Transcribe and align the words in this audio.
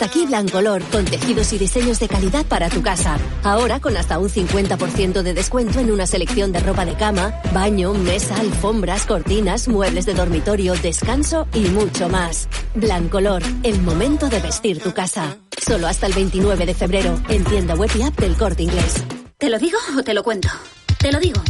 Aquí 0.00 0.26
Blancolor, 0.26 0.82
con 0.84 1.04
tejidos 1.04 1.52
y 1.52 1.58
diseños 1.58 1.98
de 1.98 2.08
calidad 2.08 2.46
para 2.46 2.68
tu 2.68 2.82
casa. 2.82 3.18
Ahora 3.42 3.80
con 3.80 3.96
hasta 3.96 4.18
un 4.18 4.28
50% 4.28 5.22
de 5.22 5.34
descuento 5.34 5.80
en 5.80 5.90
una 5.90 6.06
selección 6.06 6.52
de 6.52 6.60
ropa 6.60 6.84
de 6.84 6.94
cama, 6.94 7.34
baño, 7.52 7.92
mesa, 7.92 8.36
alfombras, 8.38 9.06
cortinas, 9.06 9.68
muebles 9.68 10.06
de 10.06 10.14
dormitorio, 10.14 10.74
descanso 10.74 11.46
y 11.52 11.60
mucho 11.68 12.08
más. 12.08 12.48
Blancolor, 12.74 13.42
el 13.62 13.82
momento 13.82 14.28
de 14.28 14.40
vestir 14.40 14.80
tu 14.80 14.92
casa. 14.94 15.36
Solo 15.60 15.88
hasta 15.88 16.06
el 16.06 16.12
29 16.12 16.64
de 16.64 16.74
febrero, 16.74 17.20
en 17.28 17.44
tienda 17.44 17.74
web 17.74 17.90
y 17.98 18.02
app 18.02 18.18
del 18.18 18.36
Corte 18.36 18.62
Inglés. 18.62 18.94
¿Te 19.36 19.50
lo 19.50 19.58
digo 19.58 19.78
o 19.98 20.02
te 20.02 20.14
lo 20.14 20.22
cuento? 20.22 20.48
Te 20.98 21.12
lo 21.12 21.18
digo. 21.18 21.42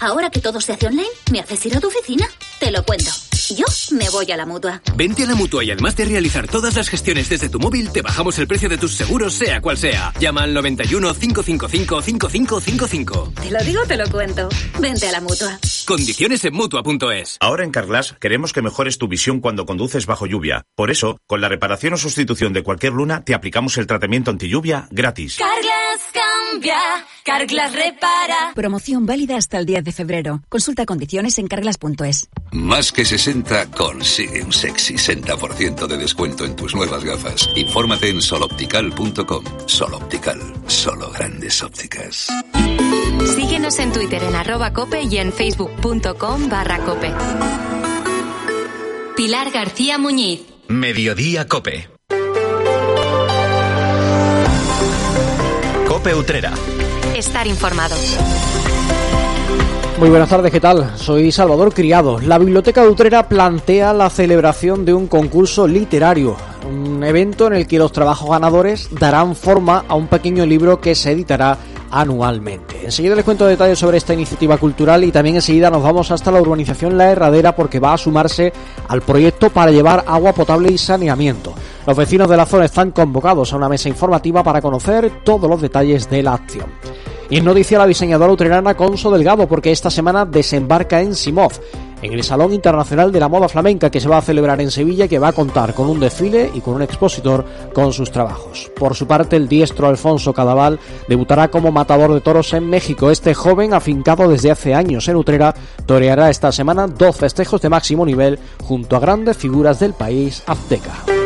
Ahora 0.00 0.30
que 0.30 0.40
todo 0.40 0.60
se 0.60 0.72
hace 0.72 0.86
online, 0.86 1.08
¿me 1.32 1.40
haces 1.40 1.64
ir 1.66 1.76
a 1.76 1.80
tu 1.80 1.88
oficina? 1.88 2.26
Te 2.60 2.70
lo 2.70 2.84
cuento. 2.84 3.10
Yo 3.54 3.64
me 3.92 4.10
voy 4.10 4.30
a 4.32 4.36
la 4.36 4.44
mutua. 4.44 4.82
Vente 4.96 5.22
a 5.22 5.26
la 5.26 5.36
mutua 5.36 5.62
y 5.62 5.70
además 5.70 5.94
de 5.94 6.04
realizar 6.04 6.48
todas 6.48 6.74
las 6.74 6.88
gestiones 6.88 7.28
desde 7.28 7.48
tu 7.48 7.60
móvil, 7.60 7.92
te 7.92 8.02
bajamos 8.02 8.36
el 8.38 8.48
precio 8.48 8.68
de 8.68 8.76
tus 8.76 8.94
seguros, 8.94 9.34
sea 9.34 9.60
cual 9.60 9.76
sea. 9.76 10.12
Llama 10.18 10.42
al 10.42 10.52
91 10.52 11.14
555 11.14 12.02
5555. 12.02 13.32
Te 13.40 13.50
lo 13.50 13.62
digo, 13.62 13.82
te 13.86 13.96
lo 13.96 14.10
cuento. 14.10 14.48
Vente 14.80 15.08
a 15.08 15.12
la 15.12 15.20
mutua. 15.20 15.58
Condiciones 15.86 16.44
en 16.44 16.54
mutua.es. 16.54 17.36
Ahora 17.38 17.62
en 17.62 17.70
Carglass 17.70 18.16
queremos 18.18 18.52
que 18.52 18.62
mejores 18.62 18.98
tu 18.98 19.06
visión 19.06 19.40
cuando 19.40 19.64
conduces 19.64 20.06
bajo 20.06 20.26
lluvia. 20.26 20.64
Por 20.74 20.90
eso, 20.90 21.18
con 21.26 21.40
la 21.40 21.48
reparación 21.48 21.94
o 21.94 21.96
sustitución 21.96 22.52
de 22.52 22.64
cualquier 22.64 22.94
luna, 22.94 23.24
te 23.24 23.34
aplicamos 23.34 23.78
el 23.78 23.86
tratamiento 23.86 24.32
anti 24.32 24.48
lluvia 24.48 24.88
gratis. 24.90 25.36
Carglass 25.36 26.00
cambia, 26.12 26.78
Carglass 27.24 27.72
repara. 27.72 28.52
Promoción 28.56 29.06
válida 29.06 29.36
hasta 29.36 29.58
el 29.58 29.66
10 29.66 29.84
de 29.84 29.92
febrero. 29.92 30.42
Consulta 30.48 30.84
condiciones 30.84 31.38
en 31.38 31.46
carglass.es. 31.46 32.28
Más 32.50 32.90
que 32.90 33.04
60 33.04 33.35
consigue 33.76 34.42
un 34.42 34.52
sexy 34.52 34.94
60% 34.94 35.86
de 35.86 35.96
descuento 35.96 36.44
en 36.44 36.56
tus 36.56 36.74
nuevas 36.74 37.04
gafas. 37.04 37.48
Infórmate 37.54 38.10
en 38.10 38.22
soloptical.com. 38.22 39.44
Soloptical, 39.66 40.40
solo 40.66 41.10
grandes 41.10 41.62
ópticas. 41.62 42.28
Síguenos 43.34 43.78
en 43.78 43.92
Twitter 43.92 44.22
en 44.22 44.34
arroba 44.34 44.72
cope 44.72 45.02
y 45.02 45.18
en 45.18 45.32
facebook.com 45.32 46.48
barra 46.48 46.78
cope. 46.78 47.12
Pilar 49.16 49.50
García 49.50 49.98
Muñiz. 49.98 50.42
Mediodía 50.68 51.46
Cope. 51.46 51.88
Cope 55.88 56.14
Utrera. 56.14 56.52
Estar 57.14 57.46
informado. 57.46 57.96
Muy 59.98 60.10
buenas 60.10 60.28
tardes, 60.28 60.52
¿qué 60.52 60.60
tal? 60.60 60.92
Soy 60.96 61.32
Salvador 61.32 61.72
Criado. 61.72 62.18
La 62.20 62.36
Biblioteca 62.36 62.82
de 62.82 62.90
Utrera 62.90 63.26
plantea 63.30 63.94
la 63.94 64.10
celebración 64.10 64.84
de 64.84 64.92
un 64.92 65.06
concurso 65.06 65.66
literario, 65.66 66.36
un 66.68 67.02
evento 67.02 67.46
en 67.46 67.54
el 67.54 67.66
que 67.66 67.78
los 67.78 67.92
trabajos 67.92 68.28
ganadores 68.28 68.90
darán 68.90 69.34
forma 69.34 69.86
a 69.88 69.94
un 69.94 70.08
pequeño 70.08 70.44
libro 70.44 70.82
que 70.82 70.94
se 70.94 71.12
editará 71.12 71.56
anualmente. 71.90 72.84
Enseguida 72.84 73.14
les 73.14 73.24
cuento 73.24 73.46
detalles 73.46 73.78
sobre 73.78 73.96
esta 73.96 74.12
iniciativa 74.12 74.58
cultural 74.58 75.02
y 75.02 75.12
también 75.12 75.36
enseguida 75.36 75.70
nos 75.70 75.82
vamos 75.82 76.10
hasta 76.10 76.30
la 76.30 76.42
urbanización 76.42 76.98
La 76.98 77.10
Herradera 77.10 77.56
porque 77.56 77.80
va 77.80 77.94
a 77.94 77.98
sumarse 77.98 78.52
al 78.88 79.00
proyecto 79.00 79.48
para 79.48 79.70
llevar 79.70 80.04
agua 80.06 80.34
potable 80.34 80.70
y 80.70 80.76
saneamiento. 80.76 81.54
Los 81.86 81.96
vecinos 81.96 82.28
de 82.28 82.36
la 82.36 82.44
zona 82.44 82.66
están 82.66 82.90
convocados 82.90 83.50
a 83.50 83.56
una 83.56 83.70
mesa 83.70 83.88
informativa 83.88 84.44
para 84.44 84.60
conocer 84.60 85.22
todos 85.24 85.48
los 85.48 85.62
detalles 85.62 86.10
de 86.10 86.22
la 86.22 86.34
acción. 86.34 86.66
Y 87.28 87.38
en 87.38 87.44
noticia 87.44 87.78
la 87.78 87.86
diseñadora 87.86 88.32
utrerana 88.32 88.74
Conso 88.74 89.10
Delgado 89.10 89.48
porque 89.48 89.72
esta 89.72 89.90
semana 89.90 90.24
desembarca 90.24 91.00
en 91.00 91.16
Simov, 91.16 91.52
en 92.00 92.12
el 92.12 92.22
Salón 92.22 92.52
Internacional 92.52 93.10
de 93.10 93.18
la 93.18 93.28
Moda 93.28 93.48
Flamenca 93.48 93.90
que 93.90 94.00
se 94.00 94.08
va 94.08 94.18
a 94.18 94.22
celebrar 94.22 94.60
en 94.60 94.70
Sevilla 94.70 95.08
que 95.08 95.18
va 95.18 95.28
a 95.28 95.32
contar 95.32 95.74
con 95.74 95.88
un 95.88 95.98
desfile 95.98 96.50
y 96.54 96.60
con 96.60 96.74
un 96.74 96.82
expositor 96.82 97.44
con 97.72 97.92
sus 97.92 98.12
trabajos. 98.12 98.70
Por 98.76 98.94
su 98.94 99.08
parte, 99.08 99.34
el 99.34 99.48
diestro 99.48 99.88
Alfonso 99.88 100.32
Cadaval 100.32 100.78
debutará 101.08 101.48
como 101.48 101.72
matador 101.72 102.14
de 102.14 102.20
toros 102.20 102.52
en 102.52 102.68
México. 102.70 103.10
Este 103.10 103.34
joven, 103.34 103.74
afincado 103.74 104.28
desde 104.28 104.52
hace 104.52 104.74
años 104.74 105.08
en 105.08 105.16
Utrera, 105.16 105.52
toreará 105.84 106.30
esta 106.30 106.52
semana 106.52 106.86
dos 106.86 107.16
festejos 107.16 107.60
de 107.60 107.70
máximo 107.70 108.06
nivel 108.06 108.38
junto 108.62 108.94
a 108.94 109.00
grandes 109.00 109.36
figuras 109.36 109.80
del 109.80 109.94
país 109.94 110.44
azteca. 110.46 111.25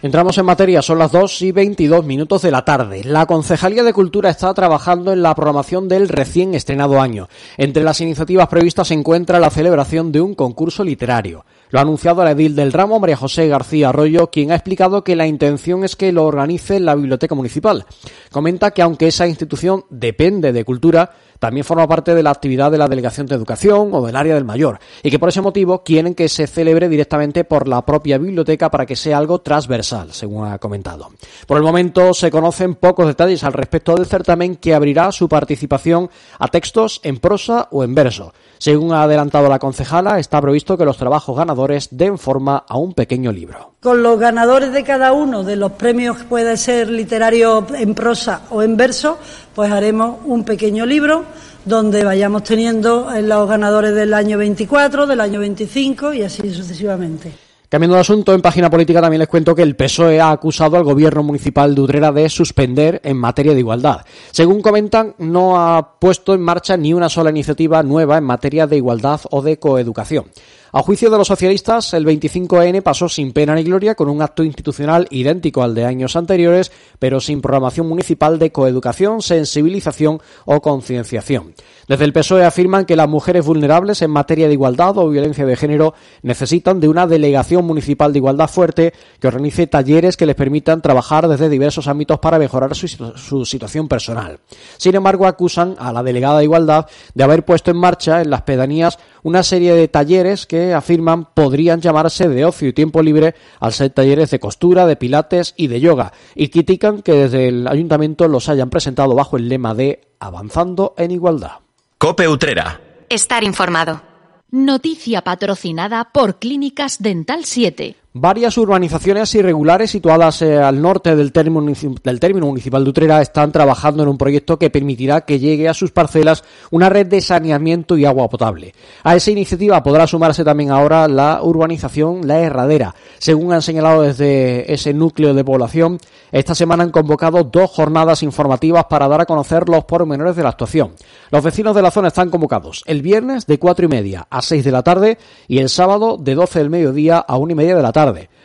Entramos 0.00 0.38
en 0.38 0.46
materia, 0.46 0.80
son 0.80 1.00
las 1.00 1.10
2 1.10 1.42
y 1.42 1.50
22 1.50 2.04
minutos 2.04 2.42
de 2.42 2.52
la 2.52 2.64
tarde. 2.64 3.02
La 3.02 3.26
Concejalía 3.26 3.82
de 3.82 3.92
Cultura 3.92 4.30
está 4.30 4.54
trabajando 4.54 5.12
en 5.12 5.22
la 5.22 5.34
programación 5.34 5.88
del 5.88 6.08
recién 6.08 6.54
estrenado 6.54 7.00
año. 7.00 7.28
Entre 7.56 7.82
las 7.82 8.00
iniciativas 8.00 8.46
previstas 8.46 8.86
se 8.86 8.94
encuentra 8.94 9.40
la 9.40 9.50
celebración 9.50 10.12
de 10.12 10.20
un 10.20 10.36
concurso 10.36 10.84
literario. 10.84 11.44
Lo 11.70 11.80
ha 11.80 11.82
anunciado 11.82 12.22
la 12.22 12.30
edil 12.30 12.54
del 12.54 12.72
ramo, 12.72 13.00
María 13.00 13.16
José 13.16 13.48
García 13.48 13.88
Arroyo, 13.88 14.30
quien 14.30 14.52
ha 14.52 14.54
explicado 14.54 15.02
que 15.02 15.16
la 15.16 15.26
intención 15.26 15.82
es 15.82 15.96
que 15.96 16.12
lo 16.12 16.26
organice 16.26 16.78
la 16.78 16.94
Biblioteca 16.94 17.34
Municipal. 17.34 17.84
Comenta 18.30 18.70
que 18.70 18.82
aunque 18.82 19.08
esa 19.08 19.26
institución 19.26 19.84
depende 19.90 20.52
de 20.52 20.64
cultura, 20.64 21.10
también 21.38 21.64
forma 21.64 21.86
parte 21.86 22.14
de 22.14 22.22
la 22.22 22.30
actividad 22.30 22.70
de 22.70 22.78
la 22.78 22.88
Delegación 22.88 23.26
de 23.26 23.34
Educación 23.34 23.90
o 23.92 24.04
del 24.04 24.16
área 24.16 24.34
del 24.34 24.44
mayor, 24.44 24.78
y 25.02 25.10
que 25.10 25.18
por 25.18 25.28
ese 25.28 25.40
motivo 25.40 25.82
quieren 25.82 26.14
que 26.14 26.28
se 26.28 26.46
celebre 26.46 26.88
directamente 26.88 27.44
por 27.44 27.68
la 27.68 27.84
propia 27.84 28.18
biblioteca 28.18 28.70
para 28.70 28.86
que 28.86 28.96
sea 28.96 29.18
algo 29.18 29.40
transversal, 29.40 30.12
según 30.12 30.46
ha 30.46 30.58
comentado. 30.58 31.10
Por 31.46 31.56
el 31.56 31.62
momento 31.62 32.14
se 32.14 32.30
conocen 32.30 32.74
pocos 32.74 33.06
detalles 33.06 33.44
al 33.44 33.52
respecto 33.52 33.94
del 33.94 34.06
certamen 34.06 34.56
que 34.56 34.74
abrirá 34.74 35.12
su 35.12 35.28
participación 35.28 36.10
a 36.38 36.48
textos 36.48 37.00
en 37.02 37.18
prosa 37.18 37.68
o 37.70 37.84
en 37.84 37.94
verso. 37.94 38.32
Según 38.58 38.92
ha 38.92 39.02
adelantado 39.02 39.48
la 39.48 39.58
concejala, 39.58 40.18
está 40.18 40.40
previsto 40.40 40.76
que 40.76 40.84
los 40.84 40.96
trabajos 40.96 41.36
ganadores 41.36 41.88
den 41.92 42.18
forma 42.18 42.64
a 42.68 42.76
un 42.76 42.92
pequeño 42.92 43.30
libro. 43.30 43.74
Con 43.80 44.02
los 44.02 44.18
ganadores 44.18 44.72
de 44.72 44.82
cada 44.82 45.12
uno 45.12 45.44
de 45.44 45.54
los 45.54 45.70
premios 45.70 46.16
que 46.16 46.24
puede 46.24 46.56
ser 46.56 46.90
literario 46.90 47.64
en 47.78 47.94
prosa 47.94 48.42
o 48.50 48.64
en 48.64 48.76
verso, 48.76 49.18
pues 49.54 49.70
haremos 49.70 50.16
un 50.24 50.42
pequeño 50.42 50.84
libro 50.84 51.24
donde 51.64 52.02
vayamos 52.02 52.42
teniendo 52.42 53.08
los 53.22 53.48
ganadores 53.48 53.94
del 53.94 54.14
año 54.14 54.36
24, 54.36 55.06
del 55.06 55.20
año 55.20 55.38
25 55.38 56.12
y 56.12 56.22
así 56.22 56.52
sucesivamente. 56.52 57.32
Cambiando 57.68 57.94
de 57.94 58.00
asunto, 58.00 58.34
en 58.34 58.40
página 58.40 58.68
política 58.68 59.00
también 59.00 59.20
les 59.20 59.28
cuento 59.28 59.54
que 59.54 59.62
el 59.62 59.76
PSOE 59.76 60.20
ha 60.20 60.30
acusado 60.30 60.76
al 60.76 60.82
gobierno 60.82 61.22
municipal 61.22 61.72
de 61.74 61.80
Utrera 61.82 62.10
de 62.10 62.28
suspender 62.30 63.00
en 63.04 63.16
materia 63.16 63.52
de 63.52 63.60
igualdad. 63.60 64.06
Según 64.32 64.60
comentan, 64.60 65.14
no 65.18 65.60
ha 65.60 66.00
puesto 66.00 66.34
en 66.34 66.40
marcha 66.40 66.76
ni 66.76 66.94
una 66.94 67.08
sola 67.08 67.30
iniciativa 67.30 67.82
nueva 67.84 68.18
en 68.18 68.24
materia 68.24 68.66
de 68.66 68.78
igualdad 68.78 69.20
o 69.30 69.40
de 69.42 69.58
coeducación. 69.58 70.24
A 70.70 70.82
juicio 70.82 71.08
de 71.08 71.16
los 71.16 71.28
socialistas, 71.28 71.94
el 71.94 72.04
25N 72.04 72.82
pasó 72.82 73.08
sin 73.08 73.32
pena 73.32 73.54
ni 73.54 73.62
gloria 73.62 73.94
con 73.94 74.10
un 74.10 74.20
acto 74.20 74.44
institucional 74.44 75.06
idéntico 75.10 75.62
al 75.62 75.74
de 75.74 75.86
años 75.86 76.14
anteriores, 76.14 76.70
pero 76.98 77.20
sin 77.20 77.40
programación 77.40 77.88
municipal 77.88 78.38
de 78.38 78.52
coeducación, 78.52 79.22
sensibilización 79.22 80.20
o 80.44 80.60
concienciación. 80.60 81.54
Desde 81.88 82.04
el 82.04 82.12
PSOE 82.12 82.44
afirman 82.44 82.84
que 82.84 82.96
las 82.96 83.08
mujeres 83.08 83.46
vulnerables 83.46 84.02
en 84.02 84.10
materia 84.10 84.46
de 84.46 84.52
igualdad 84.52 84.98
o 84.98 85.08
violencia 85.08 85.46
de 85.46 85.56
género 85.56 85.94
necesitan 86.20 86.80
de 86.80 86.88
una 86.88 87.06
delegación 87.06 87.64
municipal 87.64 88.12
de 88.12 88.18
igualdad 88.18 88.50
fuerte 88.50 88.92
que 89.20 89.28
organice 89.28 89.66
talleres 89.66 90.18
que 90.18 90.26
les 90.26 90.36
permitan 90.36 90.82
trabajar 90.82 91.28
desde 91.28 91.48
diversos 91.48 91.88
ámbitos 91.88 92.18
para 92.18 92.38
mejorar 92.38 92.74
su, 92.74 92.88
su 92.88 93.46
situación 93.46 93.88
personal. 93.88 94.38
Sin 94.76 94.96
embargo, 94.96 95.26
acusan 95.26 95.76
a 95.78 95.90
la 95.94 96.02
delegada 96.02 96.38
de 96.38 96.44
igualdad 96.44 96.86
de 97.14 97.24
haber 97.24 97.46
puesto 97.46 97.70
en 97.70 97.78
marcha 97.78 98.20
en 98.20 98.28
las 98.28 98.42
pedanías 98.42 98.98
una 99.22 99.42
serie 99.42 99.74
de 99.74 99.88
talleres 99.88 100.46
que 100.46 100.74
afirman 100.74 101.26
podrían 101.34 101.80
llamarse 101.80 102.28
de 102.28 102.44
ocio 102.44 102.68
y 102.68 102.72
tiempo 102.72 103.02
libre 103.02 103.34
al 103.60 103.72
ser 103.72 103.90
talleres 103.90 104.30
de 104.30 104.40
costura, 104.40 104.86
de 104.86 104.96
pilates 104.96 105.54
y 105.56 105.66
de 105.66 105.80
yoga 105.80 106.12
y 106.34 106.48
critican 106.48 107.02
que 107.02 107.12
desde 107.12 107.48
el 107.48 107.66
ayuntamiento 107.66 108.28
los 108.28 108.48
hayan 108.48 108.70
presentado 108.70 109.14
bajo 109.14 109.36
el 109.36 109.48
lema 109.48 109.74
de 109.74 110.08
avanzando 110.20 110.94
en 110.96 111.10
igualdad. 111.10 111.52
Cope 111.98 112.28
Utrera. 112.28 112.80
Estar 113.08 113.44
informado. 113.44 114.02
Noticia 114.50 115.22
patrocinada 115.22 116.10
por 116.12 116.38
Clínicas 116.38 117.02
Dental 117.02 117.44
7. 117.44 117.96
Varias 118.14 118.56
urbanizaciones 118.56 119.34
irregulares 119.34 119.90
situadas 119.90 120.40
eh, 120.40 120.56
al 120.56 120.80
norte 120.80 121.14
del 121.14 121.30
término, 121.30 121.70
del 122.02 122.18
término, 122.18 122.46
municipal 122.46 122.82
de 122.82 122.88
Utrera 122.88 123.20
están 123.20 123.52
trabajando 123.52 124.02
en 124.02 124.08
un 124.08 124.16
proyecto 124.16 124.58
que 124.58 124.70
permitirá 124.70 125.26
que 125.26 125.38
llegue 125.38 125.68
a 125.68 125.74
sus 125.74 125.90
parcelas 125.90 126.42
una 126.70 126.88
red 126.88 127.06
de 127.06 127.20
saneamiento 127.20 127.98
y 127.98 128.06
agua 128.06 128.30
potable. 128.30 128.72
A 129.02 129.14
esa 129.14 129.30
iniciativa 129.30 129.82
podrá 129.82 130.06
sumarse 130.06 130.42
también 130.42 130.70
ahora 130.70 131.06
la 131.06 131.42
urbanización 131.42 132.26
La 132.26 132.40
Herradera. 132.40 132.94
Según 133.18 133.52
han 133.52 133.60
señalado 133.60 134.00
desde 134.00 134.72
ese 134.72 134.94
núcleo 134.94 135.34
de 135.34 135.44
población, 135.44 135.98
esta 136.32 136.54
semana 136.54 136.84
han 136.84 136.90
convocado 136.90 137.44
dos 137.44 137.70
jornadas 137.70 138.22
informativas 138.22 138.86
para 138.86 139.06
dar 139.06 139.20
a 139.20 139.26
conocer 139.26 139.68
los 139.68 139.84
pormenores 139.84 140.34
de 140.34 140.44
la 140.44 140.48
actuación. 140.48 140.92
Los 141.30 141.44
vecinos 141.44 141.76
de 141.76 141.82
la 141.82 141.90
zona 141.90 142.08
están 142.08 142.30
convocados 142.30 142.84
el 142.86 143.02
viernes 143.02 143.46
de 143.46 143.58
cuatro 143.58 143.84
y 143.84 143.88
media 143.88 144.26
a 144.30 144.40
seis 144.40 144.64
de 144.64 144.72
la 144.72 144.82
tarde 144.82 145.18
y 145.46 145.58
el 145.58 145.68
sábado 145.68 146.16
de 146.16 146.34
doce 146.34 146.60
del 146.60 146.70
mediodía 146.70 147.18
a 147.18 147.36
una 147.36 147.52
y 147.52 147.56
media 147.56 147.76
de 147.76 147.82
la 147.82 147.92
tarde 147.92 147.97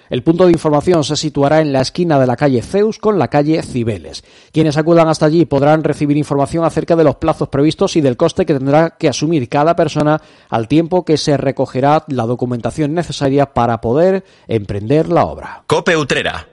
El 0.10 0.24
punto 0.24 0.46
de 0.46 0.52
información 0.52 1.04
se 1.04 1.16
situará 1.16 1.62
en 1.62 1.74
la 1.74 1.82
esquina 1.82 2.20
de 2.20 2.28
la 2.28 2.36
calle 2.36 2.62
Zeus 2.62 3.00
con 3.00 3.18
la 3.18 3.30
calle 3.30 3.62
Cibeles. 3.64 4.24
Quienes 4.52 4.78
acudan 4.78 5.08
hasta 5.08 5.26
allí 5.26 5.46
podrán 5.46 5.84
recibir 5.84 6.18
información 6.18 6.66
acerca 6.66 6.96
de 6.96 7.04
los 7.04 7.16
plazos 7.16 7.50
previstos 7.50 7.96
y 7.96 8.02
del 8.02 8.18
coste 8.18 8.46
que 8.46 8.54
tendrá 8.54 8.92
que 8.92 9.10
asumir 9.10 9.50
cada 9.50 9.76
persona 9.76 10.22
al 10.50 10.68
tiempo 10.68 11.06
que 11.06 11.18
se 11.18 11.38
recogerá 11.38 12.04
la 12.08 12.26
documentación 12.26 12.94
necesaria 12.94 13.54
para 13.54 13.82
poder 13.82 14.24
emprender 14.48 15.10
la 15.10 15.26
obra. 15.26 15.64
Cope 15.68 15.96
Utrera. 15.98 16.53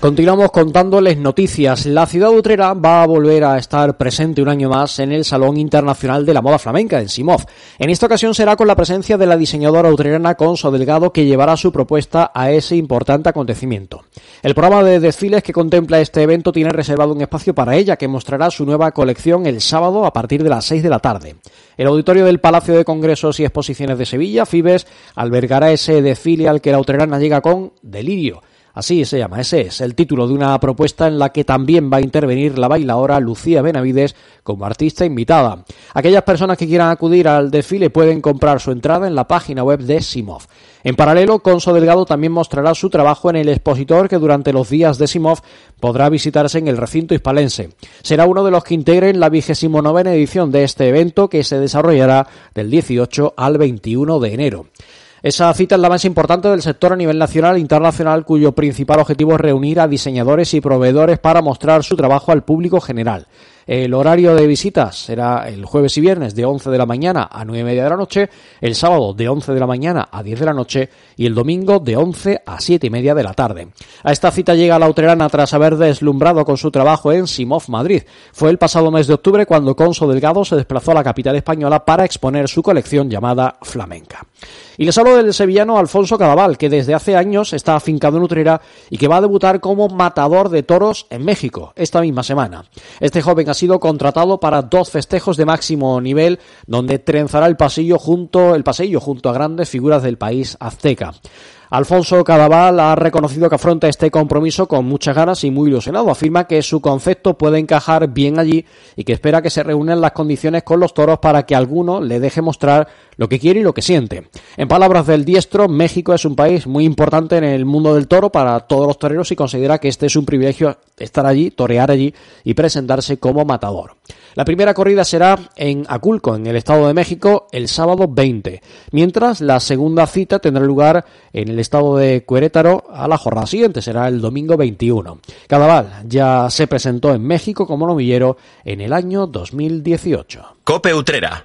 Continuamos 0.00 0.50
contándoles 0.50 1.18
noticias. 1.18 1.84
La 1.84 2.06
ciudad 2.06 2.30
Utrera 2.30 2.72
va 2.72 3.02
a 3.02 3.06
volver 3.06 3.44
a 3.44 3.58
estar 3.58 3.98
presente 3.98 4.40
un 4.40 4.48
año 4.48 4.70
más 4.70 4.98
en 4.98 5.12
el 5.12 5.26
Salón 5.26 5.58
Internacional 5.58 6.24
de 6.24 6.32
la 6.32 6.40
Moda 6.40 6.58
Flamenca, 6.58 6.98
en 7.02 7.10
Simov. 7.10 7.44
En 7.78 7.90
esta 7.90 8.06
ocasión 8.06 8.34
será 8.34 8.56
con 8.56 8.66
la 8.66 8.74
presencia 8.74 9.18
de 9.18 9.26
la 9.26 9.36
diseñadora 9.36 9.90
utrerana 9.90 10.36
Conso 10.36 10.70
Delgado, 10.70 11.12
que 11.12 11.26
llevará 11.26 11.54
su 11.58 11.70
propuesta 11.70 12.32
a 12.34 12.50
ese 12.50 12.76
importante 12.76 13.28
acontecimiento. 13.28 14.04
El 14.40 14.54
programa 14.54 14.82
de 14.82 15.00
desfiles 15.00 15.42
que 15.42 15.52
contempla 15.52 16.00
este 16.00 16.22
evento 16.22 16.50
tiene 16.50 16.70
reservado 16.70 17.12
un 17.12 17.20
espacio 17.20 17.54
para 17.54 17.76
ella, 17.76 17.96
que 17.96 18.08
mostrará 18.08 18.50
su 18.50 18.64
nueva 18.64 18.92
colección 18.92 19.44
el 19.44 19.60
sábado 19.60 20.06
a 20.06 20.14
partir 20.14 20.42
de 20.42 20.48
las 20.48 20.64
6 20.64 20.82
de 20.82 20.88
la 20.88 21.00
tarde. 21.00 21.36
El 21.76 21.88
auditorio 21.88 22.24
del 22.24 22.40
Palacio 22.40 22.74
de 22.74 22.86
Congresos 22.86 23.38
y 23.38 23.44
Exposiciones 23.44 23.98
de 23.98 24.06
Sevilla, 24.06 24.46
Fibes, 24.46 24.86
albergará 25.14 25.70
ese 25.70 26.00
desfile 26.00 26.48
al 26.48 26.62
que 26.62 26.72
la 26.72 26.80
utrerana 26.80 27.18
llega 27.18 27.42
con 27.42 27.74
Delirio 27.82 28.40
Así 28.72 29.04
se 29.04 29.18
llama, 29.18 29.40
ese 29.40 29.62
es 29.62 29.80
el 29.80 29.94
título 29.94 30.28
de 30.28 30.34
una 30.34 30.58
propuesta 30.60 31.08
en 31.08 31.18
la 31.18 31.30
que 31.30 31.44
también 31.44 31.90
va 31.92 31.96
a 31.96 32.02
intervenir 32.02 32.58
la 32.58 32.68
bailadora 32.68 33.18
Lucía 33.18 33.62
Benavides 33.62 34.14
como 34.42 34.64
artista 34.64 35.04
invitada. 35.04 35.64
Aquellas 35.92 36.22
personas 36.22 36.56
que 36.56 36.66
quieran 36.66 36.90
acudir 36.90 37.26
al 37.26 37.50
desfile 37.50 37.90
pueden 37.90 38.20
comprar 38.20 38.60
su 38.60 38.70
entrada 38.70 39.08
en 39.08 39.14
la 39.14 39.26
página 39.26 39.64
web 39.64 39.80
de 39.80 40.00
Simov. 40.02 40.42
En 40.82 40.96
paralelo, 40.96 41.40
Conso 41.40 41.74
Delgado 41.74 42.06
también 42.06 42.32
mostrará 42.32 42.74
su 42.74 42.88
trabajo 42.88 43.28
en 43.28 43.36
el 43.36 43.48
expositor 43.48 44.08
que 44.08 44.16
durante 44.16 44.52
los 44.52 44.70
días 44.70 44.98
de 44.98 45.08
Simov 45.08 45.40
podrá 45.78 46.08
visitarse 46.08 46.58
en 46.58 46.68
el 46.68 46.76
recinto 46.76 47.14
hispalense. 47.14 47.70
Será 48.02 48.26
uno 48.26 48.44
de 48.44 48.50
los 48.50 48.64
que 48.64 48.74
integren 48.74 49.20
la 49.20 49.28
vigésimo 49.28 49.82
novena 49.82 50.14
edición 50.14 50.50
de 50.50 50.64
este 50.64 50.88
evento 50.88 51.28
que 51.28 51.44
se 51.44 51.58
desarrollará 51.58 52.28
del 52.54 52.70
18 52.70 53.34
al 53.36 53.58
21 53.58 54.20
de 54.20 54.32
enero. 54.32 54.66
Esa 55.22 55.52
cita 55.52 55.74
es 55.74 55.80
la 55.80 55.90
más 55.90 56.06
importante 56.06 56.48
del 56.48 56.62
sector 56.62 56.94
a 56.94 56.96
nivel 56.96 57.18
nacional 57.18 57.56
e 57.56 57.60
internacional, 57.60 58.24
cuyo 58.24 58.52
principal 58.52 59.00
objetivo 59.00 59.34
es 59.34 59.40
reunir 59.40 59.78
a 59.78 59.86
diseñadores 59.86 60.54
y 60.54 60.62
proveedores 60.62 61.18
para 61.18 61.42
mostrar 61.42 61.84
su 61.84 61.94
trabajo 61.94 62.32
al 62.32 62.42
público 62.42 62.80
general. 62.80 63.26
El 63.70 63.94
horario 63.94 64.34
de 64.34 64.48
visitas 64.48 64.98
será 64.98 65.48
el 65.48 65.64
jueves 65.64 65.96
y 65.96 66.00
viernes 66.00 66.34
de 66.34 66.44
11 66.44 66.70
de 66.70 66.76
la 66.76 66.86
mañana 66.86 67.28
a 67.30 67.44
9 67.44 67.60
y 67.60 67.62
media 67.62 67.84
de 67.84 67.90
la 67.90 67.96
noche, 67.96 68.28
el 68.60 68.74
sábado 68.74 69.14
de 69.14 69.28
11 69.28 69.52
de 69.52 69.60
la 69.60 69.66
mañana 69.68 70.08
a 70.10 70.24
10 70.24 70.40
de 70.40 70.46
la 70.46 70.52
noche 70.52 70.88
y 71.16 71.24
el 71.24 71.36
domingo 71.36 71.78
de 71.78 71.96
11 71.96 72.42
a 72.44 72.58
7 72.58 72.88
y 72.88 72.90
media 72.90 73.14
de 73.14 73.22
la 73.22 73.32
tarde. 73.32 73.68
A 74.02 74.10
esta 74.10 74.32
cita 74.32 74.56
llega 74.56 74.76
la 74.76 74.88
utrerana 74.88 75.28
tras 75.28 75.54
haber 75.54 75.76
deslumbrado 75.76 76.44
con 76.44 76.56
su 76.56 76.72
trabajo 76.72 77.12
en 77.12 77.28
Simov 77.28 77.62
Madrid. 77.68 78.02
Fue 78.32 78.50
el 78.50 78.58
pasado 78.58 78.90
mes 78.90 79.06
de 79.06 79.14
octubre 79.14 79.46
cuando 79.46 79.76
Conso 79.76 80.08
Delgado 80.08 80.44
se 80.44 80.56
desplazó 80.56 80.90
a 80.90 80.94
la 80.94 81.04
capital 81.04 81.36
española 81.36 81.84
para 81.84 82.04
exponer 82.04 82.48
su 82.48 82.64
colección 82.64 83.08
llamada 83.08 83.56
Flamenca. 83.62 84.26
Y 84.80 84.86
les 84.86 84.96
hablo 84.96 85.14
del 85.14 85.34
sevillano 85.34 85.78
Alfonso 85.78 86.16
Cadaval, 86.16 86.56
que 86.56 86.70
desde 86.70 86.94
hace 86.94 87.14
años 87.14 87.52
está 87.52 87.76
afincado 87.76 88.16
en 88.16 88.22
Utrera 88.22 88.62
y 88.88 88.96
que 88.96 89.08
va 89.08 89.18
a 89.18 89.20
debutar 89.20 89.60
como 89.60 89.88
matador 89.88 90.48
de 90.48 90.62
toros 90.62 91.06
en 91.10 91.22
México 91.22 91.74
esta 91.76 92.00
misma 92.00 92.22
semana. 92.22 92.64
Este 92.98 93.20
joven 93.20 93.46
sido 93.60 93.78
contratado 93.78 94.40
para 94.40 94.62
dos 94.62 94.90
festejos 94.90 95.36
de 95.36 95.44
máximo 95.44 96.00
nivel, 96.00 96.40
donde 96.66 96.98
trenzará 96.98 97.46
el 97.46 97.56
pasillo 97.56 97.98
junto, 97.98 98.54
el 98.54 98.64
pasillo 98.64 99.00
junto 99.00 99.28
a 99.28 99.34
grandes 99.34 99.68
figuras 99.68 100.02
del 100.02 100.18
país 100.18 100.56
azteca. 100.58 101.12
Alfonso 101.70 102.24
Cadaval 102.24 102.80
ha 102.80 102.96
reconocido 102.96 103.48
que 103.48 103.54
afronta 103.54 103.86
este 103.86 104.10
compromiso 104.10 104.66
con 104.66 104.86
muchas 104.86 105.14
ganas 105.14 105.44
y 105.44 105.52
muy 105.52 105.70
ilusionado. 105.70 106.10
Afirma 106.10 106.48
que 106.48 106.62
su 106.62 106.80
concepto 106.80 107.38
puede 107.38 107.60
encajar 107.60 108.08
bien 108.08 108.40
allí 108.40 108.66
y 108.96 109.04
que 109.04 109.12
espera 109.12 109.40
que 109.40 109.50
se 109.50 109.62
reúnan 109.62 110.00
las 110.00 110.10
condiciones 110.10 110.64
con 110.64 110.80
los 110.80 110.94
toros 110.94 111.20
para 111.20 111.44
que 111.44 111.54
alguno 111.54 112.00
le 112.00 112.18
deje 112.18 112.42
mostrar 112.42 112.88
lo 113.20 113.28
que 113.28 113.38
quiere 113.38 113.60
y 113.60 113.62
lo 113.62 113.74
que 113.74 113.82
siente. 113.82 114.30
En 114.56 114.66
palabras 114.66 115.06
del 115.06 115.26
diestro, 115.26 115.68
México 115.68 116.14
es 116.14 116.24
un 116.24 116.34
país 116.34 116.66
muy 116.66 116.86
importante 116.86 117.36
en 117.36 117.44
el 117.44 117.66
mundo 117.66 117.94
del 117.94 118.08
toro 118.08 118.32
para 118.32 118.58
todos 118.60 118.86
los 118.86 118.98
toreros 118.98 119.30
y 119.30 119.36
considera 119.36 119.76
que 119.76 119.88
este 119.88 120.06
es 120.06 120.16
un 120.16 120.24
privilegio 120.24 120.78
estar 120.98 121.26
allí, 121.26 121.50
torear 121.50 121.90
allí 121.90 122.14
y 122.44 122.54
presentarse 122.54 123.18
como 123.18 123.44
matador. 123.44 123.96
La 124.36 124.46
primera 124.46 124.72
corrida 124.72 125.04
será 125.04 125.38
en 125.56 125.84
Aculco, 125.86 126.34
en 126.34 126.46
el 126.46 126.56
Estado 126.56 126.86
de 126.86 126.94
México, 126.94 127.46
el 127.52 127.68
sábado 127.68 128.08
20, 128.08 128.62
mientras 128.92 129.42
la 129.42 129.60
segunda 129.60 130.06
cita 130.06 130.38
tendrá 130.38 130.64
lugar 130.64 131.04
en 131.34 131.48
el 131.48 131.58
estado 131.58 131.98
de 131.98 132.24
Querétaro 132.26 132.84
a 132.90 133.06
la 133.06 133.18
jornada 133.18 133.46
siguiente, 133.46 133.82
será 133.82 134.08
el 134.08 134.22
domingo 134.22 134.56
21. 134.56 135.18
Cadaval 135.46 136.04
ya 136.06 136.48
se 136.48 136.66
presentó 136.66 137.12
en 137.12 137.22
México 137.22 137.66
como 137.66 137.86
novillero 137.86 138.38
en 138.64 138.80
el 138.80 138.94
año 138.94 139.26
2018. 139.26 140.56
Cope 140.64 140.94
Utrera. 140.94 141.44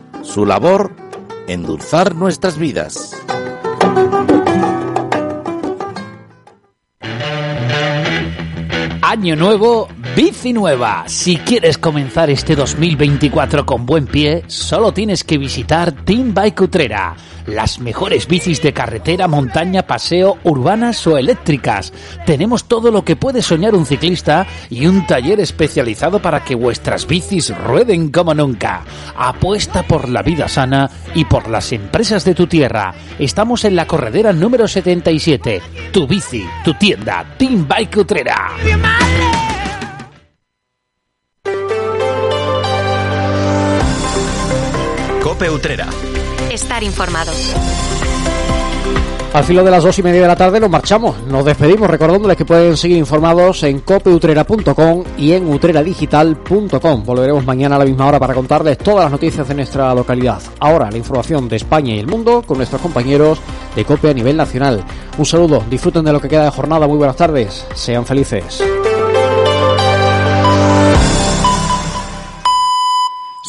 su 0.21 0.45
labor, 0.45 0.91
endulzar 1.47 2.15
nuestras 2.15 2.57
vidas. 2.57 3.15
Año 9.01 9.35
nuevo, 9.35 9.87
bici 10.15 10.53
nueva. 10.53 11.03
Si 11.07 11.37
quieres 11.37 11.77
comenzar 11.77 12.29
este 12.29 12.55
2024 12.55 13.65
con 13.65 13.85
buen 13.85 14.07
pie, 14.07 14.43
solo 14.47 14.91
tienes 14.93 15.23
que 15.23 15.37
visitar 15.37 15.91
Team 15.91 16.33
Bike 16.33 16.61
Utrera. 16.61 17.15
Las 17.45 17.79
mejores 17.79 18.27
bicis 18.27 18.61
de 18.61 18.73
carretera, 18.73 19.27
montaña, 19.27 19.83
paseo, 19.83 20.37
urbanas 20.43 21.05
o 21.07 21.17
eléctricas. 21.17 21.93
Tenemos 22.25 22.65
todo 22.65 22.91
lo 22.91 23.03
que 23.03 23.15
puede 23.15 23.41
soñar 23.41 23.75
un 23.75 23.85
ciclista 23.85 24.45
y 24.69 24.85
un 24.85 25.05
taller 25.07 25.39
especializado 25.39 26.21
para 26.21 26.43
que 26.43 26.55
vuestras 26.55 27.07
bicis 27.07 27.55
rueden 27.57 28.11
como 28.11 28.33
nunca. 28.33 28.83
Apuesta 29.15 29.83
por 29.83 30.09
la 30.09 30.21
vida 30.21 30.47
sana 30.47 30.89
y 31.15 31.25
por 31.25 31.49
las 31.49 31.71
empresas 31.71 32.25
de 32.25 32.35
tu 32.35 32.47
tierra. 32.47 32.93
Estamos 33.19 33.65
en 33.65 33.75
la 33.75 33.87
corredera 33.87 34.33
número 34.33 34.67
77. 34.67 35.61
Tu 35.91 36.07
bici, 36.07 36.45
tu 36.63 36.73
tienda, 36.75 37.25
Team 37.37 37.67
Bike 37.67 37.97
Utrera. 37.97 38.51
Cope 45.41 45.49
Utrera. 45.49 45.87
Estar 46.51 46.83
informado. 46.83 47.31
Al 49.33 49.43
filo 49.43 49.63
de 49.63 49.71
las 49.71 49.83
dos 49.83 49.97
y 49.97 50.03
media 50.03 50.21
de 50.21 50.27
la 50.27 50.35
tarde 50.35 50.59
nos 50.59 50.69
marchamos. 50.69 51.19
Nos 51.23 51.43
despedimos 51.43 51.89
recordándoles 51.89 52.37
que 52.37 52.45
pueden 52.45 52.77
seguir 52.77 52.97
informados 52.97 53.63
en 53.63 53.79
copeutrera.com 53.79 55.03
y 55.17 55.31
en 55.31 55.51
utreradigital.com. 55.51 57.03
Volveremos 57.03 57.43
mañana 57.43 57.77
a 57.77 57.79
la 57.79 57.85
misma 57.85 58.05
hora 58.05 58.19
para 58.19 58.35
contarles 58.35 58.77
todas 58.77 59.05
las 59.05 59.13
noticias 59.13 59.47
de 59.47 59.55
nuestra 59.55 59.95
localidad. 59.95 60.43
Ahora 60.59 60.91
la 60.91 60.97
información 60.97 61.49
de 61.49 61.55
España 61.55 61.95
y 61.95 61.99
el 61.99 62.05
mundo 62.05 62.43
con 62.43 62.57
nuestros 62.57 62.79
compañeros 62.79 63.39
de 63.75 63.83
COPE 63.83 64.11
a 64.11 64.13
nivel 64.13 64.37
nacional. 64.37 64.83
Un 65.17 65.25
saludo, 65.25 65.63
disfruten 65.71 66.05
de 66.05 66.13
lo 66.13 66.21
que 66.21 66.29
queda 66.29 66.43
de 66.43 66.51
jornada. 66.51 66.85
Muy 66.85 66.97
buenas 66.97 67.15
tardes, 67.15 67.65
sean 67.73 68.05
felices. 68.05 68.63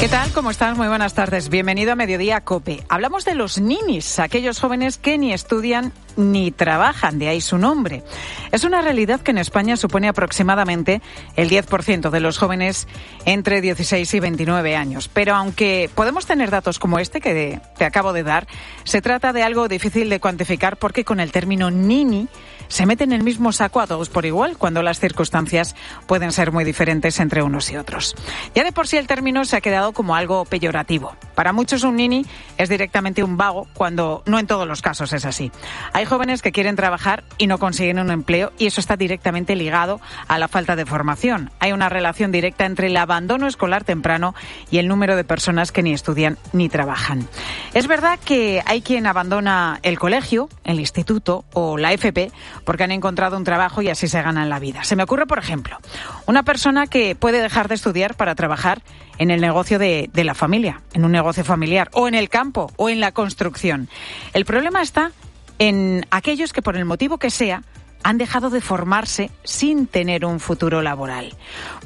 ¿Qué 0.00 0.08
tal? 0.08 0.30
¿Cómo 0.30 0.52
estás? 0.52 0.76
Muy 0.76 0.86
buenas 0.86 1.14
tardes. 1.14 1.48
Bienvenido 1.48 1.90
a 1.90 1.96
Mediodía 1.96 2.40
Cope. 2.42 2.84
Hablamos 2.88 3.24
de 3.24 3.34
los 3.34 3.58
ninis, 3.58 4.20
aquellos 4.20 4.60
jóvenes 4.60 4.96
que 4.96 5.18
ni 5.18 5.32
estudian 5.32 5.92
ni 6.16 6.52
trabajan, 6.52 7.18
de 7.18 7.28
ahí 7.28 7.40
su 7.40 7.58
nombre. 7.58 8.04
Es 8.52 8.62
una 8.62 8.80
realidad 8.80 9.20
que 9.22 9.32
en 9.32 9.38
España 9.38 9.76
supone 9.76 10.06
aproximadamente 10.06 11.02
el 11.34 11.50
10% 11.50 12.10
de 12.10 12.20
los 12.20 12.38
jóvenes 12.38 12.86
entre 13.24 13.60
16 13.60 14.14
y 14.14 14.20
29 14.20 14.76
años. 14.76 15.08
Pero 15.12 15.34
aunque 15.34 15.90
podemos 15.92 16.26
tener 16.26 16.52
datos 16.52 16.78
como 16.78 17.00
este 17.00 17.20
que 17.20 17.60
te 17.76 17.84
acabo 17.84 18.12
de 18.12 18.22
dar, 18.22 18.46
se 18.84 19.02
trata 19.02 19.32
de 19.32 19.42
algo 19.42 19.66
difícil 19.66 20.08
de 20.10 20.20
cuantificar 20.20 20.76
porque 20.76 21.04
con 21.04 21.18
el 21.18 21.32
término 21.32 21.72
nini 21.72 22.28
se 22.68 22.86
mete 22.86 23.04
en 23.04 23.12
el 23.12 23.22
mismo 23.22 23.52
saco 23.52 23.80
a 23.80 23.86
todos 23.86 24.08
por 24.08 24.26
igual 24.26 24.56
cuando 24.56 24.82
las 24.82 25.00
circunstancias 25.00 25.74
pueden 26.06 26.32
ser 26.32 26.52
muy 26.52 26.64
diferentes 26.64 27.18
entre 27.20 27.42
unos 27.42 27.70
y 27.70 27.76
otros. 27.76 28.14
Ya 28.54 28.64
de 28.64 28.72
por 28.72 28.86
sí 28.86 28.96
el 28.96 29.06
término 29.06 29.44
se 29.44 29.56
ha 29.56 29.60
quedado 29.60 29.92
como 29.92 30.14
algo 30.14 30.44
peyorativo. 30.44 31.16
Para 31.34 31.52
muchos 31.52 31.82
un 31.84 31.96
nini 31.96 32.26
es 32.56 32.68
directamente 32.68 33.22
un 33.22 33.36
vago 33.36 33.66
cuando 33.74 34.22
no 34.26 34.38
en 34.38 34.46
todos 34.46 34.66
los 34.66 34.82
casos 34.82 35.12
es 35.12 35.24
así. 35.24 35.50
Hay 35.92 36.04
jóvenes 36.04 36.42
que 36.42 36.52
quieren 36.52 36.76
trabajar 36.76 37.24
y 37.38 37.46
no 37.46 37.58
consiguen 37.58 37.98
un 37.98 38.10
empleo 38.10 38.52
y 38.58 38.66
eso 38.66 38.80
está 38.80 38.96
directamente 38.96 39.56
ligado 39.56 40.00
a 40.26 40.38
la 40.38 40.48
falta 40.48 40.76
de 40.76 40.86
formación. 40.86 41.50
Hay 41.60 41.72
una 41.72 41.88
relación 41.88 42.32
directa 42.32 42.66
entre 42.66 42.88
el 42.88 42.96
abandono 42.96 43.46
escolar 43.46 43.84
temprano 43.84 44.34
y 44.70 44.78
el 44.78 44.88
número 44.88 45.16
de 45.16 45.24
personas 45.24 45.72
que 45.72 45.82
ni 45.82 45.92
estudian 45.92 46.38
ni 46.52 46.68
trabajan. 46.68 47.28
Es 47.74 47.86
verdad 47.86 48.18
que 48.24 48.62
hay 48.66 48.82
quien 48.82 49.06
abandona 49.06 49.78
el 49.82 49.98
colegio, 49.98 50.48
el 50.64 50.80
instituto 50.80 51.44
o 51.52 51.76
la 51.76 51.92
FP 51.92 52.30
porque 52.64 52.84
han 52.84 52.92
encontrado 52.92 53.36
un 53.36 53.44
trabajo 53.44 53.82
y 53.82 53.88
así 53.88 54.08
se 54.08 54.22
ganan 54.22 54.48
la 54.48 54.58
vida. 54.58 54.84
Se 54.84 54.96
me 54.96 55.02
ocurre, 55.02 55.26
por 55.26 55.38
ejemplo, 55.38 55.78
una 56.26 56.42
persona 56.42 56.86
que 56.86 57.14
puede 57.14 57.40
dejar 57.40 57.68
de 57.68 57.74
estudiar 57.74 58.14
para 58.16 58.34
trabajar 58.34 58.82
en 59.18 59.30
el 59.30 59.40
negocio 59.40 59.78
de, 59.78 60.10
de, 60.12 60.24
la 60.24 60.34
familia, 60.34 60.82
en 60.92 61.04
un 61.04 61.12
negocio 61.12 61.44
familiar, 61.44 61.90
o 61.92 62.08
en 62.08 62.14
el 62.14 62.28
campo, 62.28 62.70
o 62.76 62.88
en 62.88 63.00
la 63.00 63.12
construcción. 63.12 63.88
El 64.32 64.44
problema 64.44 64.82
está 64.82 65.12
en 65.58 66.06
aquellos 66.10 66.52
que, 66.52 66.62
por 66.62 66.76
el 66.76 66.84
motivo 66.84 67.18
que 67.18 67.30
sea, 67.30 67.62
han 68.02 68.18
dejado 68.18 68.50
de 68.50 68.60
formarse 68.60 69.30
sin 69.44 69.86
tener 69.86 70.24
un 70.24 70.40
futuro 70.40 70.82
laboral. 70.82 71.34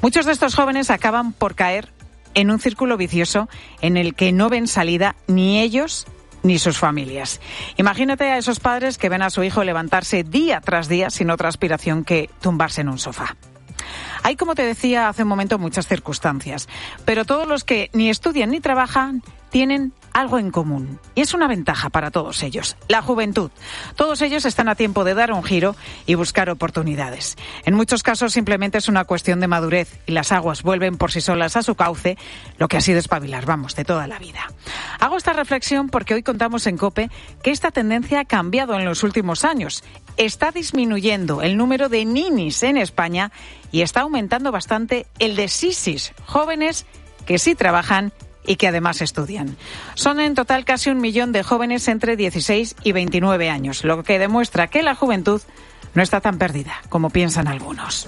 Muchos 0.01 0.25
de 0.25 0.31
estos 0.31 0.55
jóvenes 0.55 0.89
acaban 0.89 1.33
por 1.33 1.55
caer 1.55 1.89
en 2.33 2.51
un 2.51 2.59
círculo 2.59 2.97
vicioso 2.97 3.49
en 3.81 3.97
el 3.97 4.15
que 4.15 4.31
no 4.31 4.49
ven 4.49 4.67
salida 4.67 5.15
ni 5.27 5.59
ellos 5.59 6.05
ni 6.43 6.59
sus 6.59 6.77
familias. 6.77 7.41
Imagínate 7.77 8.25
a 8.25 8.37
esos 8.37 8.59
padres 8.59 8.97
que 8.97 9.09
ven 9.09 9.21
a 9.21 9.29
su 9.29 9.43
hijo 9.43 9.63
levantarse 9.63 10.23
día 10.23 10.61
tras 10.61 10.87
día 10.87 11.09
sin 11.09 11.29
otra 11.29 11.49
aspiración 11.49 12.03
que 12.03 12.29
tumbarse 12.41 12.81
en 12.81 12.89
un 12.89 12.99
sofá. 12.99 13.35
Hay, 14.21 14.35
como 14.35 14.55
te 14.55 14.63
decía 14.63 15.09
hace 15.09 15.23
un 15.23 15.29
momento, 15.29 15.59
muchas 15.59 15.87
circunstancias, 15.87 16.69
pero 17.05 17.25
todos 17.25 17.47
los 17.47 17.63
que 17.63 17.89
ni 17.93 18.09
estudian 18.09 18.51
ni 18.51 18.59
trabajan 18.59 19.21
tienen 19.53 19.93
algo 20.13 20.39
en 20.39 20.49
común. 20.49 20.99
Y 21.13 21.21
es 21.21 21.35
una 21.35 21.47
ventaja 21.47 21.91
para 21.91 22.09
todos 22.09 22.41
ellos, 22.41 22.75
la 22.87 23.03
juventud. 23.03 23.51
Todos 23.95 24.23
ellos 24.23 24.45
están 24.45 24.67
a 24.67 24.73
tiempo 24.73 25.03
de 25.03 25.13
dar 25.13 25.31
un 25.31 25.43
giro 25.43 25.75
y 26.07 26.15
buscar 26.15 26.49
oportunidades. 26.49 27.37
En 27.63 27.75
muchos 27.75 28.01
casos 28.01 28.33
simplemente 28.33 28.79
es 28.79 28.87
una 28.87 29.05
cuestión 29.05 29.39
de 29.39 29.47
madurez 29.47 29.99
y 30.07 30.13
las 30.13 30.31
aguas 30.31 30.63
vuelven 30.63 30.97
por 30.97 31.11
sí 31.11 31.21
solas 31.21 31.55
a 31.55 31.61
su 31.61 31.75
cauce, 31.75 32.17
lo 32.57 32.67
que 32.67 32.77
ha 32.77 32.81
sido 32.81 32.97
espabilar, 32.97 33.45
vamos, 33.45 33.75
de 33.75 33.85
toda 33.85 34.07
la 34.07 34.17
vida. 34.17 34.51
Hago 34.99 35.17
esta 35.17 35.33
reflexión 35.33 35.87
porque 35.87 36.15
hoy 36.15 36.23
contamos 36.23 36.65
en 36.65 36.77
COPE 36.77 37.11
que 37.43 37.51
esta 37.51 37.69
tendencia 37.69 38.21
ha 38.21 38.25
cambiado 38.25 38.79
en 38.79 38.85
los 38.85 39.03
últimos 39.03 39.45
años. 39.45 39.83
Está 40.17 40.49
disminuyendo 40.49 41.43
el 41.43 41.57
número 41.57 41.89
de 41.89 42.05
ninis 42.05 42.63
en 42.63 42.77
España 42.77 43.31
y 43.71 43.81
está 43.81 44.01
aumentando 44.01 44.51
bastante 44.51 45.05
el 45.19 45.35
de 45.35 45.47
sisis, 45.47 46.11
jóvenes 46.25 46.87
que 47.27 47.37
sí 47.37 47.53
trabajan 47.53 48.11
y 48.45 48.55
que 48.55 48.67
además 48.67 49.01
estudian. 49.01 49.55
Son 49.95 50.19
en 50.19 50.35
total 50.35 50.65
casi 50.65 50.89
un 50.89 50.99
millón 51.01 51.31
de 51.31 51.43
jóvenes 51.43 51.87
entre 51.87 52.15
16 52.15 52.75
y 52.83 52.91
29 52.91 53.49
años, 53.49 53.83
lo 53.83 54.03
que 54.03 54.19
demuestra 54.19 54.67
que 54.67 54.83
la 54.83 54.95
juventud 54.95 55.41
no 55.93 56.01
está 56.01 56.21
tan 56.21 56.37
perdida 56.37 56.73
como 56.89 57.09
piensan 57.09 57.47
algunos. 57.47 58.07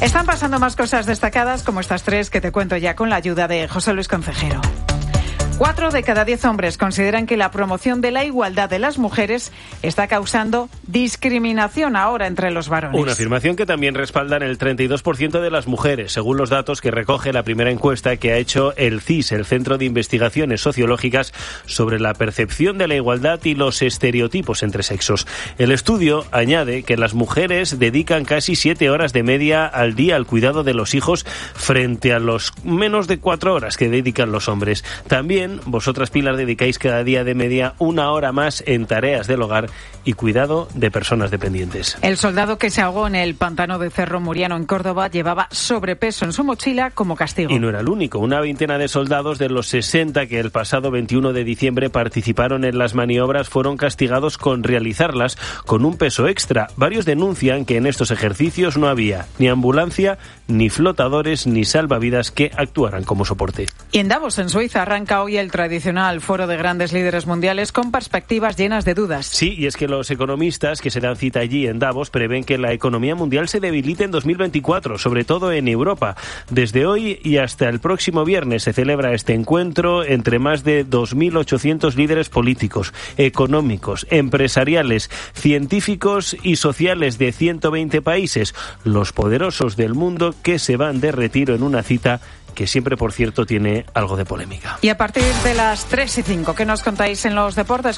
Están 0.00 0.26
pasando 0.26 0.58
más 0.58 0.76
cosas 0.76 1.06
destacadas 1.06 1.62
como 1.62 1.80
estas 1.80 2.02
tres 2.02 2.30
que 2.30 2.40
te 2.40 2.52
cuento 2.52 2.76
ya 2.76 2.94
con 2.94 3.10
la 3.10 3.16
ayuda 3.16 3.48
de 3.48 3.66
José 3.66 3.92
Luis 3.92 4.08
Concejero. 4.08 4.60
Cuatro 5.58 5.90
de 5.90 6.02
cada 6.02 6.26
diez 6.26 6.44
hombres 6.44 6.76
consideran 6.76 7.24
que 7.24 7.38
la 7.38 7.50
promoción 7.50 8.02
de 8.02 8.10
la 8.10 8.26
igualdad 8.26 8.68
de 8.68 8.78
las 8.78 8.98
mujeres 8.98 9.52
está 9.82 10.06
causando 10.06 10.68
discriminación 10.86 11.96
ahora 11.96 12.26
entre 12.26 12.50
los 12.50 12.68
varones. 12.68 13.00
Una 13.00 13.12
afirmación 13.12 13.56
que 13.56 13.64
también 13.64 13.94
respaldan 13.94 14.42
el 14.42 14.58
32% 14.58 15.40
de 15.40 15.50
las 15.50 15.66
mujeres, 15.66 16.12
según 16.12 16.36
los 16.36 16.50
datos 16.50 16.82
que 16.82 16.90
recoge 16.90 17.32
la 17.32 17.42
primera 17.42 17.70
encuesta 17.70 18.18
que 18.18 18.32
ha 18.32 18.36
hecho 18.36 18.76
el 18.76 19.00
CIS, 19.00 19.32
el 19.32 19.46
Centro 19.46 19.78
de 19.78 19.86
Investigaciones 19.86 20.60
Sociológicas 20.60 21.32
sobre 21.64 22.00
la 22.00 22.12
percepción 22.12 22.76
de 22.76 22.88
la 22.88 22.96
igualdad 22.96 23.40
y 23.42 23.54
los 23.54 23.80
estereotipos 23.80 24.62
entre 24.62 24.82
sexos. 24.82 25.26
El 25.56 25.72
estudio 25.72 26.26
añade 26.32 26.82
que 26.82 26.98
las 26.98 27.14
mujeres 27.14 27.78
dedican 27.78 28.26
casi 28.26 28.56
siete 28.56 28.90
horas 28.90 29.14
de 29.14 29.22
media 29.22 29.64
al 29.64 29.94
día 29.94 30.16
al 30.16 30.26
cuidado 30.26 30.64
de 30.64 30.74
los 30.74 30.94
hijos 30.94 31.24
frente 31.54 32.12
a 32.12 32.18
los 32.18 32.52
menos 32.62 33.08
de 33.08 33.20
cuatro 33.20 33.54
horas 33.54 33.78
que 33.78 33.88
dedican 33.88 34.32
los 34.32 34.50
hombres. 34.50 34.84
También 35.46 35.70
vosotras, 35.70 36.10
Pilar, 36.10 36.36
dedicáis 36.36 36.76
cada 36.76 37.04
día 37.04 37.22
de 37.22 37.36
media 37.36 37.74
una 37.78 38.10
hora 38.10 38.32
más 38.32 38.64
en 38.66 38.86
tareas 38.86 39.28
del 39.28 39.42
hogar 39.42 39.70
y 40.04 40.14
cuidado 40.14 40.68
de 40.74 40.90
personas 40.90 41.30
dependientes. 41.30 41.96
El 42.02 42.16
soldado 42.16 42.58
que 42.58 42.70
se 42.70 42.80
ahogó 42.80 43.06
en 43.06 43.14
el 43.14 43.36
pantano 43.36 43.78
de 43.78 43.90
Cerro 43.90 44.18
Muriano 44.20 44.56
en 44.56 44.64
Córdoba 44.64 45.08
llevaba 45.08 45.46
sobrepeso 45.52 46.24
en 46.24 46.32
su 46.32 46.42
mochila 46.42 46.90
como 46.90 47.14
castigo. 47.14 47.52
Y 47.52 47.60
no 47.60 47.68
era 47.68 47.80
el 47.80 47.88
único. 47.88 48.18
Una 48.18 48.40
veintena 48.40 48.78
de 48.78 48.88
soldados 48.88 49.38
de 49.38 49.48
los 49.48 49.68
60 49.68 50.26
que 50.26 50.40
el 50.40 50.50
pasado 50.50 50.90
21 50.90 51.32
de 51.32 51.44
diciembre 51.44 51.90
participaron 51.90 52.64
en 52.64 52.78
las 52.78 52.94
maniobras 52.94 53.48
fueron 53.48 53.76
castigados 53.76 54.38
con 54.38 54.64
realizarlas 54.64 55.36
con 55.64 55.84
un 55.84 55.96
peso 55.96 56.26
extra. 56.26 56.68
Varios 56.76 57.04
denuncian 57.04 57.64
que 57.64 57.76
en 57.76 57.86
estos 57.86 58.10
ejercicios 58.10 58.76
no 58.76 58.88
había 58.88 59.26
ni 59.38 59.48
ambulancia, 59.48 60.18
ni 60.48 60.70
flotadores, 60.70 61.46
ni 61.46 61.64
salvavidas 61.64 62.30
que 62.32 62.50
actuaran 62.56 63.04
como 63.04 63.24
soporte. 63.24 63.66
Y 63.92 63.98
en 63.98 64.08
Davos, 64.08 64.38
en 64.38 64.48
Suiza, 64.48 64.82
arranca 64.82 65.22
hoy 65.22 65.35
el 65.38 65.50
tradicional 65.50 66.20
foro 66.20 66.46
de 66.46 66.56
grandes 66.56 66.92
líderes 66.92 67.26
mundiales 67.26 67.72
con 67.72 67.90
perspectivas 67.90 68.56
llenas 68.56 68.84
de 68.84 68.94
dudas. 68.94 69.26
Sí, 69.26 69.54
y 69.56 69.66
es 69.66 69.76
que 69.76 69.88
los 69.88 70.10
economistas 70.10 70.80
que 70.80 70.90
se 70.90 71.00
dan 71.00 71.16
cita 71.16 71.40
allí 71.40 71.66
en 71.66 71.78
Davos 71.78 72.10
prevén 72.10 72.44
que 72.44 72.58
la 72.58 72.72
economía 72.72 73.14
mundial 73.14 73.48
se 73.48 73.60
debilite 73.60 74.04
en 74.04 74.10
2024, 74.10 74.98
sobre 74.98 75.24
todo 75.24 75.52
en 75.52 75.68
Europa. 75.68 76.16
Desde 76.50 76.86
hoy 76.86 77.20
y 77.22 77.38
hasta 77.38 77.68
el 77.68 77.80
próximo 77.80 78.24
viernes 78.24 78.64
se 78.64 78.72
celebra 78.72 79.14
este 79.14 79.34
encuentro 79.34 80.04
entre 80.04 80.38
más 80.38 80.64
de 80.64 80.86
2.800 80.86 81.94
líderes 81.94 82.28
políticos, 82.28 82.92
económicos, 83.16 84.06
empresariales, 84.10 85.10
científicos 85.34 86.36
y 86.42 86.56
sociales 86.56 87.18
de 87.18 87.32
120 87.32 88.02
países, 88.02 88.54
los 88.84 89.12
poderosos 89.12 89.76
del 89.76 89.94
mundo 89.94 90.34
que 90.42 90.58
se 90.58 90.76
van 90.76 91.00
de 91.00 91.12
retiro 91.12 91.54
en 91.54 91.62
una 91.62 91.82
cita 91.82 92.20
que 92.56 92.66
siempre, 92.66 92.96
por 92.96 93.12
cierto, 93.12 93.46
tiene 93.46 93.84
algo 93.94 94.16
de 94.16 94.24
polémica. 94.24 94.78
Y 94.80 94.88
a 94.88 94.96
partir 94.96 95.22
de 95.44 95.54
las 95.54 95.84
3 95.84 96.18
y 96.18 96.22
5, 96.22 96.54
¿qué 96.56 96.64
nos 96.64 96.82
contáis 96.82 97.24
en 97.26 97.36
los 97.36 97.54
deportes? 97.54 97.94